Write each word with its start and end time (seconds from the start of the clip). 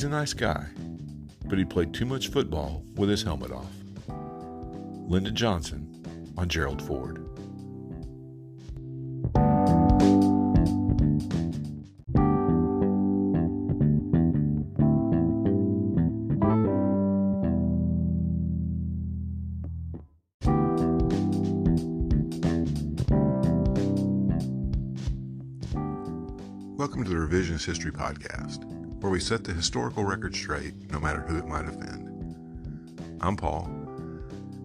He's 0.00 0.06
a 0.06 0.08
nice 0.08 0.32
guy, 0.32 0.64
but 1.44 1.58
he 1.58 1.64
played 1.66 1.92
too 1.92 2.06
much 2.06 2.28
football 2.28 2.82
with 2.96 3.10
his 3.10 3.22
helmet 3.22 3.52
off. 3.52 3.70
Lyndon 5.06 5.36
Johnson 5.36 6.32
on 6.38 6.48
Gerald 6.48 6.80
Ford. 6.80 7.18
Welcome 26.78 27.04
to 27.04 27.10
the 27.10 27.16
Revisionist 27.16 27.66
History 27.66 27.92
Podcast, 27.92 28.79
where 29.00 29.10
we 29.10 29.20
set 29.20 29.44
the 29.44 29.52
historical 29.52 30.04
record 30.04 30.34
straight, 30.34 30.74
no 30.90 31.00
matter 31.00 31.20
who 31.20 31.38
it 31.38 31.46
might 31.46 31.66
offend. 31.66 32.36
I'm 33.20 33.36
Paul, 33.36 33.64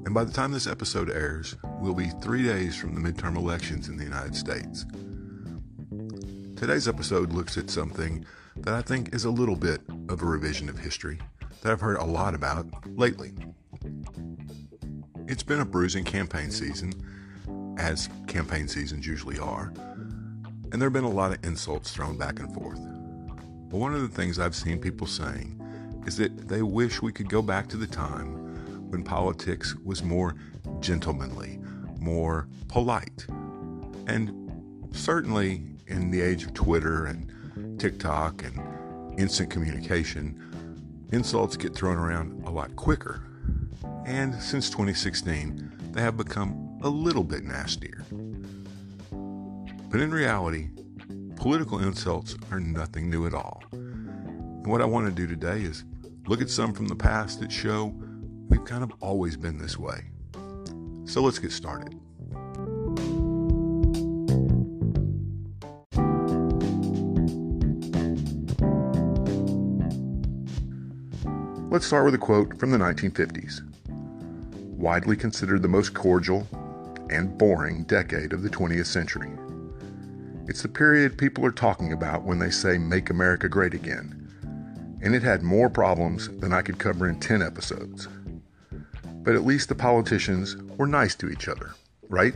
and 0.06 0.14
by 0.14 0.24
the 0.24 0.32
time 0.32 0.52
this 0.52 0.68
episode 0.68 1.10
airs, 1.10 1.56
we'll 1.80 1.94
be 1.94 2.10
three 2.22 2.44
days 2.44 2.76
from 2.76 2.94
the 2.94 3.02
midterm 3.02 3.36
elections 3.36 3.88
in 3.88 3.98
the 3.98 4.04
United 4.04 4.36
States. 4.36 4.86
Today's 6.56 6.88
episode 6.88 7.34
looks 7.34 7.58
at 7.58 7.70
something 7.70 8.26
that 8.58 8.74
I 8.74 8.82
think 8.82 9.14
is 9.14 9.26
a 9.26 9.32
little 9.32 9.56
bit 9.56 9.82
of 10.10 10.22
a 10.22 10.26
revision 10.26 10.70
of 10.70 10.78
history 10.78 11.20
that 11.62 11.72
I've 11.72 11.82
heard 11.82 11.98
a 11.98 12.06
lot 12.06 12.36
about 12.36 12.66
lately. 12.98 13.34
It's 15.28 15.44
been 15.44 15.60
a 15.60 15.66
bruising 15.66 16.04
campaign 16.04 16.52
season, 16.52 16.94
as 17.78 18.10
campaign 18.28 18.68
seasons 18.68 19.06
usually 19.06 19.40
are 19.40 19.74
and 20.76 20.82
there 20.82 20.88
have 20.88 20.94
been 20.94 21.06
a 21.06 21.10
lot 21.10 21.32
of 21.32 21.42
insults 21.46 21.92
thrown 21.92 22.18
back 22.18 22.40
and 22.40 22.54
forth. 22.54 22.82
But 23.70 23.78
one 23.78 23.94
of 23.94 24.02
the 24.02 24.08
things 24.08 24.40
I've 24.40 24.56
seen 24.56 24.80
people 24.80 25.08
saying 25.08 25.60
is 26.06 26.18
that 26.18 26.48
they 26.48 26.62
wish 26.62 27.02
we 27.02 27.12
could 27.12 27.30
go 27.30 27.42
back 27.42 27.68
to 27.70 27.78
the 27.78 27.88
time 27.88 28.90
when 28.92 29.04
politics 29.04 29.76
was 29.84 30.04
more 30.04 30.36
gentlemanly, 30.80 31.60
more 32.00 32.48
polite. 32.68 33.26
And 34.08 34.88
certainly 34.92 35.64
in 35.88 36.12
the 36.12 36.22
age 36.22 36.44
of 36.44 36.54
Twitter 36.54 37.06
and 37.08 37.80
TikTok 37.80 38.44
and 38.44 39.20
instant 39.20 39.50
communication, 39.50 41.08
insults 41.12 41.58
get 41.58 41.76
thrown 41.76 41.98
around 41.98 42.44
a 42.46 42.52
lot 42.52 42.76
quicker. 42.76 43.22
And 44.06 44.36
since 44.36 44.70
2016, 44.70 45.72
they 45.92 46.02
have 46.02 46.18
become 46.18 46.80
a 46.84 46.90
little 46.90 47.24
bit 47.24 47.44
nastier. 47.44 48.04
But 49.90 50.02
in 50.02 50.12
reality, 50.12 50.70
political 51.46 51.78
insults 51.78 52.36
are 52.50 52.60
nothing 52.60 53.08
new 53.08 53.28
at 53.28 53.34
all. 53.36 53.62
And 53.72 54.66
what 54.66 54.82
I 54.82 54.86
want 54.86 55.06
to 55.06 55.12
do 55.12 55.28
today 55.28 55.62
is 55.62 55.84
look 56.26 56.42
at 56.42 56.50
some 56.50 56.74
from 56.74 56.88
the 56.88 56.96
past 56.96 57.40
that 57.40 57.52
show 57.52 57.94
we've 58.50 58.66
kind 58.66 58.84
of 58.84 58.92
always 59.00 59.38
been 59.38 59.60
this 59.60 59.78
way. 59.78 60.06
So 61.06 61.22
let's 61.22 61.38
get 61.38 61.52
started. 61.52 61.94
Let's 71.70 71.86
start 71.86 72.06
with 72.06 72.16
a 72.16 72.20
quote 72.20 72.60
from 72.60 72.72
the 72.72 72.80
1950s. 72.80 73.62
Widely 74.80 75.16
considered 75.16 75.62
the 75.62 75.68
most 75.68 75.94
cordial 75.94 76.48
and 77.12 77.38
boring 77.38 77.84
decade 77.84 78.34
of 78.34 78.42
the 78.42 78.50
20th 78.50 78.88
century. 78.88 79.30
It's 80.48 80.62
the 80.62 80.70
period 80.70 81.18
people 81.18 81.44
are 81.44 81.52
talking 81.52 81.92
about 81.92 82.24
when 82.24 82.38
they 82.38 82.52
say 82.52 82.78
Make 82.78 83.10
America 83.10 83.50
Great 83.50 83.74
Again. 83.74 84.22
And 85.02 85.16
it 85.16 85.24
had 85.24 85.42
more 85.42 85.72
problems 85.72 86.30
than 86.38 86.54
I 86.54 86.62
could 86.62 86.78
cover 86.78 87.10
in 87.10 87.20
10 87.20 87.42
episodes. 87.42 88.08
But 89.24 89.34
at 89.34 89.44
least 89.44 89.70
the 89.70 89.76
politicians 89.76 90.56
were 90.78 90.86
nice 90.86 91.16
to 91.16 91.30
each 91.30 91.48
other, 91.48 91.74
right? 92.10 92.36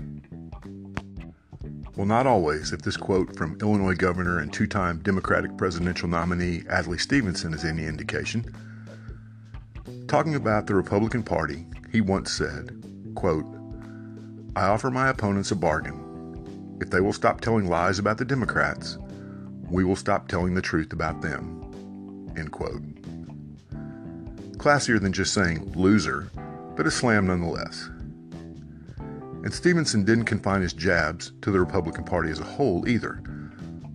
Well, 1.96 2.08
not 2.08 2.26
always, 2.26 2.72
if 2.74 2.82
this 2.82 2.98
quote 2.98 3.36
from 3.36 3.60
Illinois 3.62 3.94
Governor 3.94 4.40
and 4.40 4.52
two 4.52 4.66
time 4.66 5.00
Democratic 5.00 5.56
presidential 5.56 6.10
nominee 6.10 6.64
Adlai 6.68 6.98
Stevenson 6.98 7.54
is 7.54 7.64
any 7.64 7.86
indication. 7.86 8.44
Talking 10.08 10.34
about 10.34 10.66
the 10.66 10.74
Republican 10.74 11.22
Party, 11.22 11.68
he 11.92 12.02
once 12.02 12.32
said, 12.32 12.84
quote, 13.14 13.46
I 14.56 14.66
offer 14.66 14.90
my 14.90 15.10
opponents 15.10 15.52
a 15.52 15.56
bargain 15.56 16.09
if 16.82 16.90
they 16.90 17.02
will 17.02 17.14
stop 17.14 17.42
telling 17.42 17.68
lies 17.68 18.00
about 18.00 18.18
the 18.18 18.26
Democrats, 18.26 18.98
we 19.70 19.84
will 19.84 19.96
stop 19.96 20.28
telling 20.28 20.54
the 20.54 20.62
truth 20.62 20.94
about 20.94 21.22
them. 21.22 22.34
End 22.38 22.52
quote. 22.52 22.82
Classier 24.58 25.00
than 25.00 25.14
just 25.14 25.34
saying 25.34 25.72
loser, 25.76 26.30
but 26.76 26.88
a 26.88 26.92
slam 26.92 27.28
nonetheless. 27.28 27.90
And 28.98 29.54
Stevenson 29.54 30.04
didn't 30.04 30.26
confine 30.26 30.62
his 30.62 30.74
jabs 30.74 31.32
to 31.42 31.52
the 31.52 31.60
Republican 31.60 32.04
Party 32.04 32.30
as 32.30 32.40
a 32.40 32.44
whole 32.44 32.88
either, 32.88 33.22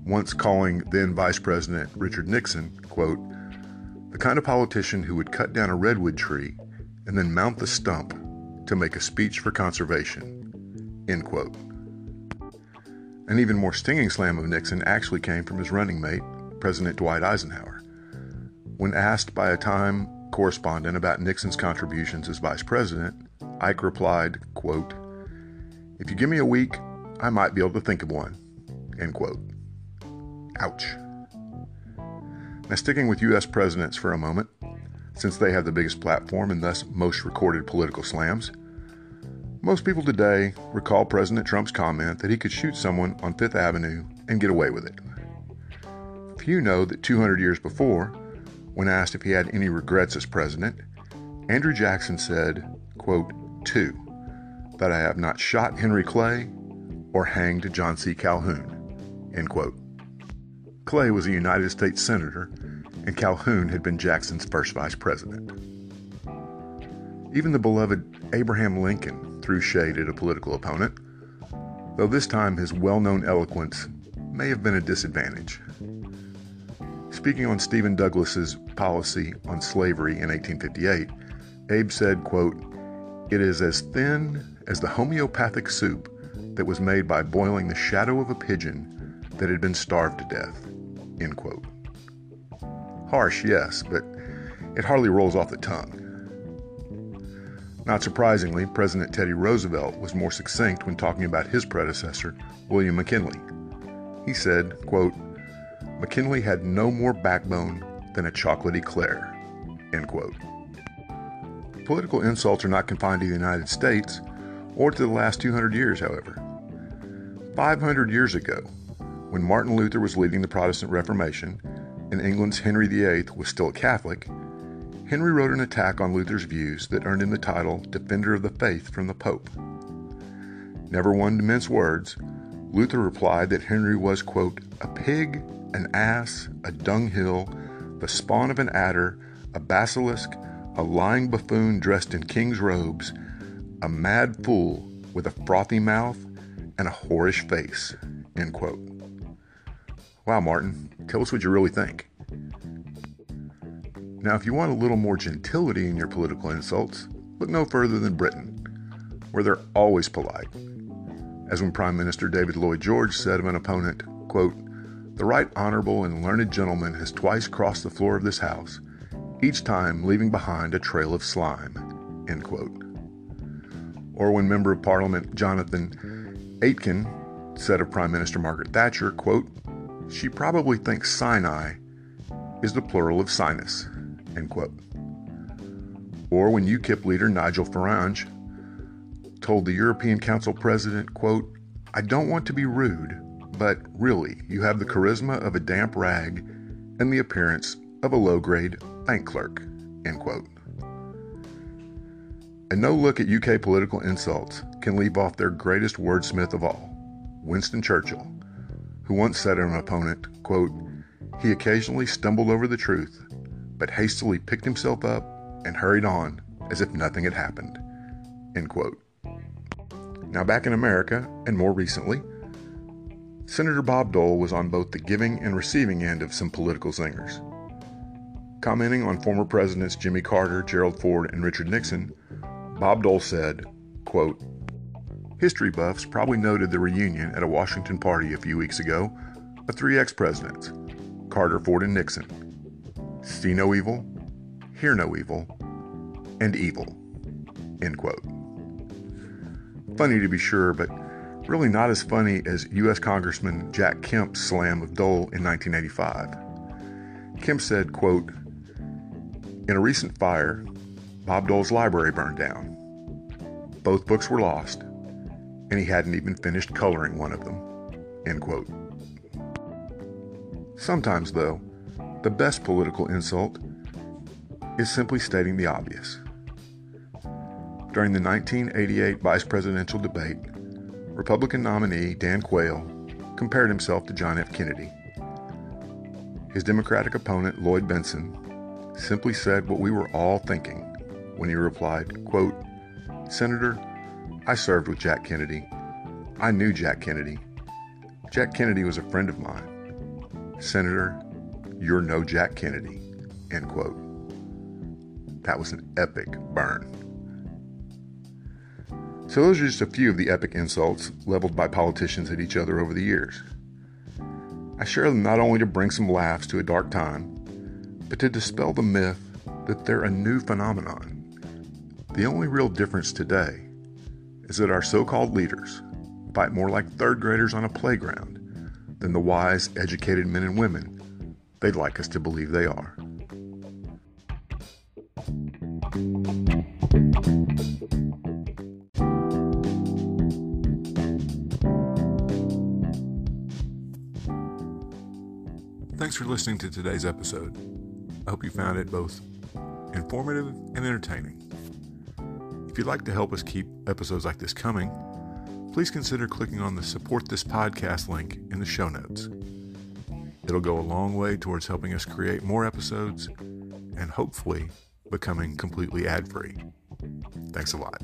once 0.06 0.32
calling 0.32 0.78
then 0.90 1.14
Vice 1.14 1.38
President 1.38 1.90
Richard 1.96 2.28
Nixon, 2.28 2.70
quote, 2.88 3.18
the 4.10 4.18
kind 4.18 4.38
of 4.38 4.44
politician 4.44 5.02
who 5.02 5.16
would 5.16 5.32
cut 5.32 5.52
down 5.52 5.70
a 5.70 5.76
redwood 5.76 6.16
tree 6.16 6.54
and 7.06 7.18
then 7.18 7.34
mount 7.34 7.58
the 7.58 7.66
stump 7.66 8.14
to 8.66 8.76
make 8.76 8.96
a 8.96 9.00
speech 9.00 9.40
for 9.40 9.50
conservation, 9.50 11.04
end 11.08 11.24
quote. 11.24 11.54
An 13.26 13.38
even 13.38 13.56
more 13.56 13.72
stinging 13.72 14.10
slam 14.10 14.38
of 14.38 14.46
Nixon 14.46 14.82
actually 14.82 15.20
came 15.20 15.44
from 15.44 15.58
his 15.58 15.70
running 15.70 15.98
mate, 15.98 16.22
President 16.60 16.96
Dwight 16.96 17.22
Eisenhower. 17.22 17.82
When 18.76 18.92
asked 18.92 19.34
by 19.34 19.50
a 19.50 19.56
Time 19.56 20.08
correspondent 20.30 20.96
about 20.96 21.20
Nixon's 21.20 21.56
contributions 21.56 22.28
as 22.28 22.38
vice 22.38 22.62
president, 22.62 23.14
Ike 23.60 23.82
replied, 23.82 24.38
quote, 24.54 24.92
If 25.98 26.10
you 26.10 26.16
give 26.16 26.28
me 26.28 26.38
a 26.38 26.44
week, 26.44 26.76
I 27.20 27.30
might 27.30 27.54
be 27.54 27.62
able 27.62 27.72
to 27.72 27.80
think 27.80 28.02
of 28.02 28.10
one. 28.10 28.36
End 29.00 29.14
quote. 29.14 29.40
Ouch. 30.60 30.84
Now, 32.68 32.76
sticking 32.76 33.08
with 33.08 33.22
U.S. 33.22 33.46
presidents 33.46 33.96
for 33.96 34.12
a 34.12 34.18
moment, 34.18 34.48
since 35.14 35.38
they 35.38 35.52
have 35.52 35.64
the 35.64 35.72
biggest 35.72 36.00
platform 36.00 36.50
and 36.50 36.62
thus 36.62 36.84
most 36.90 37.24
recorded 37.24 37.66
political 37.66 38.02
slams, 38.02 38.50
most 39.64 39.86
people 39.86 40.02
today 40.02 40.52
recall 40.74 41.06
President 41.06 41.46
Trump's 41.46 41.72
comment 41.72 42.18
that 42.18 42.30
he 42.30 42.36
could 42.36 42.52
shoot 42.52 42.76
someone 42.76 43.16
on 43.22 43.32
Fifth 43.32 43.54
Avenue 43.54 44.04
and 44.28 44.38
get 44.38 44.50
away 44.50 44.68
with 44.68 44.84
it. 44.84 45.00
Few 46.38 46.60
know 46.60 46.84
that 46.84 47.02
200 47.02 47.40
years 47.40 47.58
before, 47.58 48.08
when 48.74 48.88
asked 48.88 49.14
if 49.14 49.22
he 49.22 49.30
had 49.30 49.48
any 49.54 49.70
regrets 49.70 50.16
as 50.16 50.26
president, 50.26 50.76
Andrew 51.48 51.72
Jackson 51.72 52.18
said, 52.18 52.62
quote, 52.98 53.32
two, 53.64 53.98
that 54.76 54.92
I 54.92 54.98
have 54.98 55.16
not 55.16 55.40
shot 55.40 55.78
Henry 55.78 56.04
Clay 56.04 56.50
or 57.14 57.24
hanged 57.24 57.72
John 57.72 57.96
C. 57.96 58.14
Calhoun, 58.14 59.32
end 59.34 59.48
quote. 59.48 59.78
Clay 60.84 61.10
was 61.10 61.26
a 61.26 61.32
United 61.32 61.70
States 61.70 62.02
Senator, 62.02 62.50
and 63.06 63.16
Calhoun 63.16 63.70
had 63.70 63.82
been 63.82 63.96
Jackson's 63.96 64.44
first 64.44 64.74
vice 64.74 64.94
president. 64.94 65.50
Even 67.34 67.52
the 67.52 67.58
beloved 67.58 68.28
Abraham 68.34 68.82
Lincoln 68.82 69.33
threw 69.44 69.60
shade 69.60 69.98
at 69.98 70.08
a 70.08 70.12
political 70.14 70.54
opponent, 70.54 70.98
though 71.98 72.06
this 72.06 72.26
time 72.26 72.56
his 72.56 72.72
well 72.72 72.98
known 72.98 73.26
eloquence 73.26 73.88
may 74.32 74.48
have 74.48 74.62
been 74.62 74.76
a 74.76 74.80
disadvantage. 74.80 75.60
Speaking 77.10 77.44
on 77.44 77.58
Stephen 77.58 77.94
Douglas's 77.94 78.56
policy 78.74 79.34
on 79.46 79.60
slavery 79.60 80.12
in 80.12 80.30
1858, 80.30 81.10
Abe 81.70 81.92
said, 81.92 82.24
quote, 82.24 82.56
It 83.30 83.42
is 83.42 83.60
as 83.60 83.82
thin 83.82 84.42
as 84.66 84.80
the 84.80 84.88
homeopathic 84.88 85.68
soup 85.68 86.10
that 86.54 86.64
was 86.64 86.80
made 86.80 87.06
by 87.06 87.22
boiling 87.22 87.68
the 87.68 87.74
shadow 87.74 88.20
of 88.20 88.30
a 88.30 88.34
pigeon 88.34 89.22
that 89.36 89.50
had 89.50 89.60
been 89.60 89.74
starved 89.74 90.18
to 90.20 90.24
death. 90.34 90.66
End 91.20 91.36
quote. 91.36 91.64
Harsh, 93.10 93.44
yes, 93.44 93.82
but 93.82 94.04
it 94.74 94.84
hardly 94.84 95.10
rolls 95.10 95.36
off 95.36 95.50
the 95.50 95.58
tongue. 95.58 96.03
Not 97.86 98.02
surprisingly, 98.02 98.64
President 98.64 99.12
Teddy 99.12 99.34
Roosevelt 99.34 99.98
was 99.98 100.14
more 100.14 100.30
succinct 100.30 100.86
when 100.86 100.96
talking 100.96 101.24
about 101.24 101.46
his 101.46 101.66
predecessor, 101.66 102.34
William 102.68 102.96
McKinley. 102.96 103.38
He 104.24 104.32
said, 104.32 104.74
quote, 104.86 105.12
McKinley 106.00 106.40
had 106.40 106.64
no 106.64 106.90
more 106.90 107.12
backbone 107.12 107.84
than 108.14 108.26
a 108.26 108.30
chocolate 108.30 108.76
eclair, 108.76 109.36
end 109.92 110.08
quote. 110.08 110.34
Political 111.84 112.22
insults 112.22 112.64
are 112.64 112.68
not 112.68 112.86
confined 112.86 113.20
to 113.20 113.26
the 113.26 113.34
United 113.34 113.68
States 113.68 114.22
or 114.76 114.90
to 114.90 115.02
the 115.02 115.12
last 115.12 115.40
200 115.42 115.74
years, 115.74 116.00
however. 116.00 116.40
500 117.54 118.10
years 118.10 118.34
ago, 118.34 118.60
when 119.28 119.42
Martin 119.42 119.76
Luther 119.76 120.00
was 120.00 120.16
leading 120.16 120.40
the 120.40 120.48
Protestant 120.48 120.90
Reformation 120.90 121.60
and 122.10 122.20
England's 122.20 122.58
Henry 122.58 122.86
VIII 122.86 123.26
was 123.36 123.48
still 123.48 123.68
a 123.68 123.72
Catholic, 123.72 124.26
Henry 125.14 125.30
wrote 125.30 125.52
an 125.52 125.60
attack 125.60 126.00
on 126.00 126.12
Luther's 126.12 126.42
views 126.42 126.88
that 126.88 127.06
earned 127.06 127.22
him 127.22 127.30
the 127.30 127.38
title 127.38 127.80
Defender 127.88 128.34
of 128.34 128.42
the 128.42 128.50
Faith 128.50 128.92
from 128.92 129.06
the 129.06 129.14
Pope. 129.14 129.48
Never 130.90 131.12
one 131.12 131.36
to 131.36 131.44
mince 131.44 131.68
words, 131.68 132.16
Luther 132.72 132.98
replied 132.98 133.48
that 133.50 133.62
Henry 133.62 133.94
was, 133.94 134.22
quote, 134.22 134.58
a 134.80 134.88
pig, 134.88 135.36
an 135.72 135.88
ass, 135.94 136.48
a 136.64 136.72
dunghill, 136.72 137.48
the 138.00 138.08
spawn 138.08 138.50
of 138.50 138.58
an 138.58 138.70
adder, 138.70 139.16
a 139.54 139.60
basilisk, 139.60 140.32
a 140.74 140.82
lying 140.82 141.28
buffoon 141.28 141.78
dressed 141.78 142.12
in 142.12 142.24
king's 142.24 142.58
robes, 142.58 143.12
a 143.82 143.88
mad 143.88 144.44
fool 144.44 144.84
with 145.12 145.28
a 145.28 145.44
frothy 145.46 145.78
mouth 145.78 146.18
and 146.76 146.88
a 146.88 146.90
whorish 146.90 147.48
face. 147.48 147.94
End 148.36 148.52
quote. 148.52 148.80
Wow, 150.26 150.40
Martin, 150.40 150.92
tell 151.06 151.22
us 151.22 151.30
what 151.30 151.44
you 151.44 151.50
really 151.50 151.70
think. 151.70 152.08
Now, 154.24 154.34
if 154.36 154.46
you 154.46 154.54
want 154.54 154.72
a 154.72 154.74
little 154.74 154.96
more 154.96 155.18
gentility 155.18 155.86
in 155.86 155.98
your 155.98 156.06
political 156.06 156.50
insults, 156.50 157.08
look 157.38 157.50
no 157.50 157.66
further 157.66 157.98
than 157.98 158.14
Britain, 158.14 158.56
where 159.32 159.44
they're 159.44 159.60
always 159.74 160.08
polite. 160.08 160.48
As 161.50 161.60
when 161.60 161.72
Prime 161.72 161.94
Minister 161.94 162.28
David 162.28 162.56
Lloyd 162.56 162.80
George 162.80 163.14
said 163.14 163.38
of 163.38 163.44
an 163.44 163.54
opponent, 163.54 164.02
quote, 164.28 164.56
The 165.16 165.26
right 165.26 165.48
honorable 165.56 166.04
and 166.04 166.24
learned 166.24 166.50
gentleman 166.50 166.94
has 166.94 167.12
twice 167.12 167.46
crossed 167.46 167.82
the 167.82 167.90
floor 167.90 168.16
of 168.16 168.24
this 168.24 168.38
house, 168.38 168.80
each 169.42 169.62
time 169.62 170.04
leaving 170.04 170.30
behind 170.30 170.72
a 170.72 170.78
trail 170.78 171.12
of 171.12 171.22
slime, 171.22 172.24
end 172.26 172.44
quote. 172.44 172.82
Or 174.14 174.32
when 174.32 174.48
Member 174.48 174.72
of 174.72 174.80
Parliament 174.80 175.34
Jonathan 175.34 176.58
Aitken 176.62 177.06
said 177.58 177.82
of 177.82 177.90
Prime 177.90 178.12
Minister 178.12 178.38
Margaret 178.38 178.72
Thatcher, 178.72 179.10
quote, 179.10 179.46
She 180.10 180.30
probably 180.30 180.78
thinks 180.78 181.14
Sinai 181.14 181.74
is 182.62 182.72
the 182.72 182.80
plural 182.80 183.20
of 183.20 183.30
sinus, 183.30 183.86
End 184.36 184.50
quote. 184.50 184.72
Or 186.30 186.50
when 186.50 186.66
UKIP 186.66 187.04
leader 187.04 187.28
Nigel 187.28 187.64
Farage 187.64 188.26
told 189.40 189.64
the 189.64 189.72
European 189.72 190.18
Council 190.18 190.52
president, 190.52 191.12
quote, 191.14 191.50
I 191.92 192.00
don't 192.00 192.28
want 192.28 192.46
to 192.46 192.52
be 192.52 192.64
rude, 192.64 193.20
but 193.58 193.78
really, 193.92 194.40
you 194.48 194.62
have 194.62 194.78
the 194.78 194.84
charisma 194.84 195.40
of 195.44 195.54
a 195.54 195.60
damp 195.60 195.94
rag 195.94 196.38
and 196.98 197.12
the 197.12 197.18
appearance 197.18 197.76
of 198.02 198.12
a 198.12 198.16
low 198.16 198.40
grade 198.40 198.76
bank 199.04 199.26
clerk, 199.26 199.60
end 200.04 200.18
quote. 200.20 200.46
A 202.70 202.76
no 202.76 202.94
look 202.94 203.20
at 203.20 203.28
UK 203.28 203.60
political 203.60 204.00
insults 204.00 204.62
can 204.80 204.96
leave 204.96 205.16
off 205.16 205.36
their 205.36 205.50
greatest 205.50 205.96
wordsmith 205.96 206.54
of 206.54 206.64
all, 206.64 206.90
Winston 207.44 207.82
Churchill, 207.82 208.26
who 209.04 209.14
once 209.14 209.38
said 209.38 209.58
of 209.58 209.70
an 209.70 209.76
opponent, 209.76 210.42
quote, 210.42 210.72
he 211.40 211.52
occasionally 211.52 212.06
stumbled 212.06 212.48
over 212.48 212.66
the 212.66 212.76
truth, 212.76 213.23
but 213.76 213.90
hastily 213.90 214.38
picked 214.38 214.64
himself 214.64 215.04
up 215.04 215.24
and 215.64 215.76
hurried 215.76 216.04
on 216.04 216.40
as 216.70 216.80
if 216.80 216.90
nothing 216.90 217.24
had 217.24 217.32
happened. 217.34 217.78
End 218.56 218.68
quote. 218.68 218.98
Now, 220.28 220.44
back 220.44 220.66
in 220.66 220.72
America, 220.72 221.28
and 221.46 221.56
more 221.56 221.72
recently, 221.72 222.20
Senator 223.46 223.82
Bob 223.82 224.12
Dole 224.12 224.38
was 224.38 224.52
on 224.52 224.68
both 224.68 224.90
the 224.90 224.98
giving 224.98 225.38
and 225.40 225.54
receiving 225.54 226.02
end 226.02 226.22
of 226.22 226.32
some 226.32 226.50
political 226.50 226.90
zingers. 226.90 227.40
Commenting 228.60 229.02
on 229.02 229.20
former 229.20 229.44
presidents 229.44 229.96
Jimmy 229.96 230.22
Carter, 230.22 230.62
Gerald 230.62 231.00
Ford, 231.00 231.32
and 231.32 231.44
Richard 231.44 231.68
Nixon, 231.68 232.12
Bob 232.80 233.02
Dole 233.02 233.20
said, 233.20 233.64
quote, 234.06 234.42
History 235.38 235.70
buffs 235.70 236.04
probably 236.04 236.38
noted 236.38 236.70
the 236.70 236.78
reunion 236.78 237.32
at 237.34 237.42
a 237.42 237.46
Washington 237.46 237.98
party 237.98 238.32
a 238.32 238.38
few 238.38 238.56
weeks 238.56 238.80
ago 238.80 239.14
of 239.68 239.74
three 239.74 239.98
ex 239.98 240.12
presidents, 240.12 240.72
Carter, 241.28 241.60
Ford, 241.60 241.82
and 241.82 241.92
Nixon, 241.92 242.53
see 243.24 243.54
no 243.54 243.74
evil, 243.74 244.04
hear 244.78 244.94
no 244.94 245.16
evil, 245.16 245.46
and 246.40 246.54
evil. 246.56 246.86
End 247.82 247.98
quote. 247.98 248.22
Funny 249.96 250.20
to 250.20 250.28
be 250.28 250.38
sure, 250.38 250.72
but 250.72 250.88
really 251.48 251.68
not 251.68 251.90
as 251.90 252.02
funny 252.02 252.42
as 252.46 252.66
U.S. 252.72 252.98
Congressman 252.98 253.70
Jack 253.72 254.02
Kemp's 254.02 254.40
slam 254.40 254.82
of 254.82 254.94
Dole 254.94 255.28
in 255.32 255.44
1985. 255.44 256.36
Kemp 257.40 257.60
said, 257.60 257.92
quote, 257.92 258.30
In 259.68 259.76
a 259.76 259.80
recent 259.80 260.16
fire, 260.18 260.64
Bob 261.26 261.48
Dole's 261.48 261.70
library 261.70 262.12
burned 262.12 262.38
down. 262.38 262.76
Both 263.82 264.06
books 264.06 264.30
were 264.30 264.40
lost, 264.40 264.80
and 264.80 265.78
he 265.78 265.84
hadn't 265.84 266.14
even 266.14 266.34
finished 266.36 266.74
coloring 266.74 267.18
one 267.18 267.32
of 267.32 267.44
them. 267.44 267.60
End 268.26 268.40
quote. 268.40 268.68
Sometimes, 270.76 271.32
though, 271.32 271.60
the 272.24 272.30
best 272.30 272.64
political 272.64 273.06
insult 273.08 273.58
is 274.78 274.90
simply 274.90 275.18
stating 275.18 275.58
the 275.58 275.66
obvious. 275.66 276.20
During 277.92 278.14
the 278.14 278.20
1988 278.20 279.20
vice 279.20 279.44
presidential 279.44 279.98
debate, 279.98 280.38
Republican 281.08 281.62
nominee 281.62 282.14
Dan 282.14 282.40
Quayle 282.40 282.82
compared 283.36 283.68
himself 283.68 284.06
to 284.06 284.14
John 284.14 284.38
F. 284.38 284.50
Kennedy. 284.54 284.90
His 286.54 286.64
Democratic 286.64 287.14
opponent, 287.14 287.60
Lloyd 287.62 287.86
Bentsen, 287.86 288.98
simply 288.98 289.34
said 289.34 289.68
what 289.68 289.78
we 289.78 289.90
were 289.90 290.08
all 290.16 290.38
thinking 290.38 290.80
when 291.36 291.50
he 291.50 291.56
replied, 291.56 292.24
quote, 292.24 292.54
Senator, 293.28 293.78
I 294.46 294.54
served 294.54 294.88
with 294.88 294.98
Jack 294.98 295.24
Kennedy. 295.24 295.68
I 296.40 296.52
knew 296.52 296.72
Jack 296.72 297.02
Kennedy. 297.02 297.38
Jack 298.30 298.54
Kennedy 298.54 298.84
was 298.84 298.96
a 298.96 299.10
friend 299.10 299.28
of 299.28 299.38
mine. 299.38 300.56
Senator, 300.58 301.20
you're 301.84 302.00
no 302.00 302.24
Jack 302.24 302.54
Kennedy. 302.54 303.00
End 303.50 303.68
quote. 303.68 303.96
That 305.42 305.58
was 305.58 305.72
an 305.72 305.92
epic 305.98 306.28
burn. 306.54 306.90
So, 309.26 309.42
those 309.42 309.60
are 309.60 309.66
just 309.66 309.82
a 309.82 309.86
few 309.86 310.10
of 310.10 310.16
the 310.16 310.30
epic 310.30 310.54
insults 310.54 311.12
leveled 311.26 311.54
by 311.54 311.68
politicians 311.68 312.30
at 312.30 312.40
each 312.40 312.56
other 312.56 312.80
over 312.80 312.94
the 312.94 313.02
years. 313.02 313.42
I 314.78 314.84
share 314.84 315.04
them 315.04 315.22
not 315.22 315.40
only 315.40 315.58
to 315.58 315.66
bring 315.66 315.90
some 315.90 316.08
laughs 316.08 316.46
to 316.48 316.58
a 316.58 316.62
dark 316.62 316.90
time, 316.90 317.30
but 318.08 318.18
to 318.20 318.28
dispel 318.28 318.72
the 318.72 318.82
myth 318.82 319.18
that 319.66 319.84
they're 319.84 320.04
a 320.04 320.10
new 320.10 320.40
phenomenon. 320.40 321.10
The 322.14 322.26
only 322.26 322.48
real 322.48 322.68
difference 322.68 323.12
today 323.12 323.60
is 324.44 324.56
that 324.58 324.70
our 324.70 324.82
so 324.82 325.04
called 325.04 325.34
leaders 325.34 325.82
fight 326.34 326.52
more 326.52 326.70
like 326.70 326.90
third 326.92 327.20
graders 327.20 327.54
on 327.54 327.64
a 327.64 327.68
playground 327.68 328.40
than 329.00 329.12
the 329.12 329.20
wise, 329.20 329.70
educated 329.76 330.26
men 330.26 330.44
and 330.44 330.58
women 330.58 330.93
they'd 331.64 331.76
like 331.76 331.98
us 331.98 332.08
to 332.08 332.20
believe 332.20 332.50
they 332.50 332.66
are. 332.66 332.94
Thanks 345.96 346.16
for 346.16 346.26
listening 346.26 346.58
to 346.58 346.70
today's 346.70 347.06
episode. 347.06 347.56
I 348.26 348.30
hope 348.30 348.44
you 348.44 348.50
found 348.50 348.78
it 348.78 348.90
both 348.90 349.22
informative 349.94 350.48
and 350.48 350.78
entertaining. 350.78 351.40
If 352.68 352.76
you'd 352.76 352.86
like 352.86 353.06
to 353.06 353.12
help 353.12 353.32
us 353.32 353.42
keep 353.42 353.66
episodes 353.86 354.26
like 354.26 354.36
this 354.36 354.52
coming, 354.52 354.90
please 355.72 355.90
consider 355.90 356.28
clicking 356.28 356.60
on 356.60 356.74
the 356.74 356.82
Support 356.82 357.30
This 357.30 357.42
Podcast 357.42 358.10
link 358.10 358.38
in 358.50 358.60
the 358.60 358.66
show 358.66 358.90
notes. 358.90 359.30
It'll 360.46 360.60
go 360.60 360.78
a 360.78 360.80
long 360.80 361.14
way 361.16 361.36
towards 361.36 361.66
helping 361.66 361.94
us 361.94 362.04
create 362.04 362.42
more 362.42 362.64
episodes 362.64 363.28
and 363.96 364.10
hopefully 364.10 364.68
becoming 365.10 365.56
completely 365.56 366.06
ad 366.06 366.28
free. 366.28 366.56
Thanks 367.52 367.72
a 367.72 367.78
lot. 367.78 368.00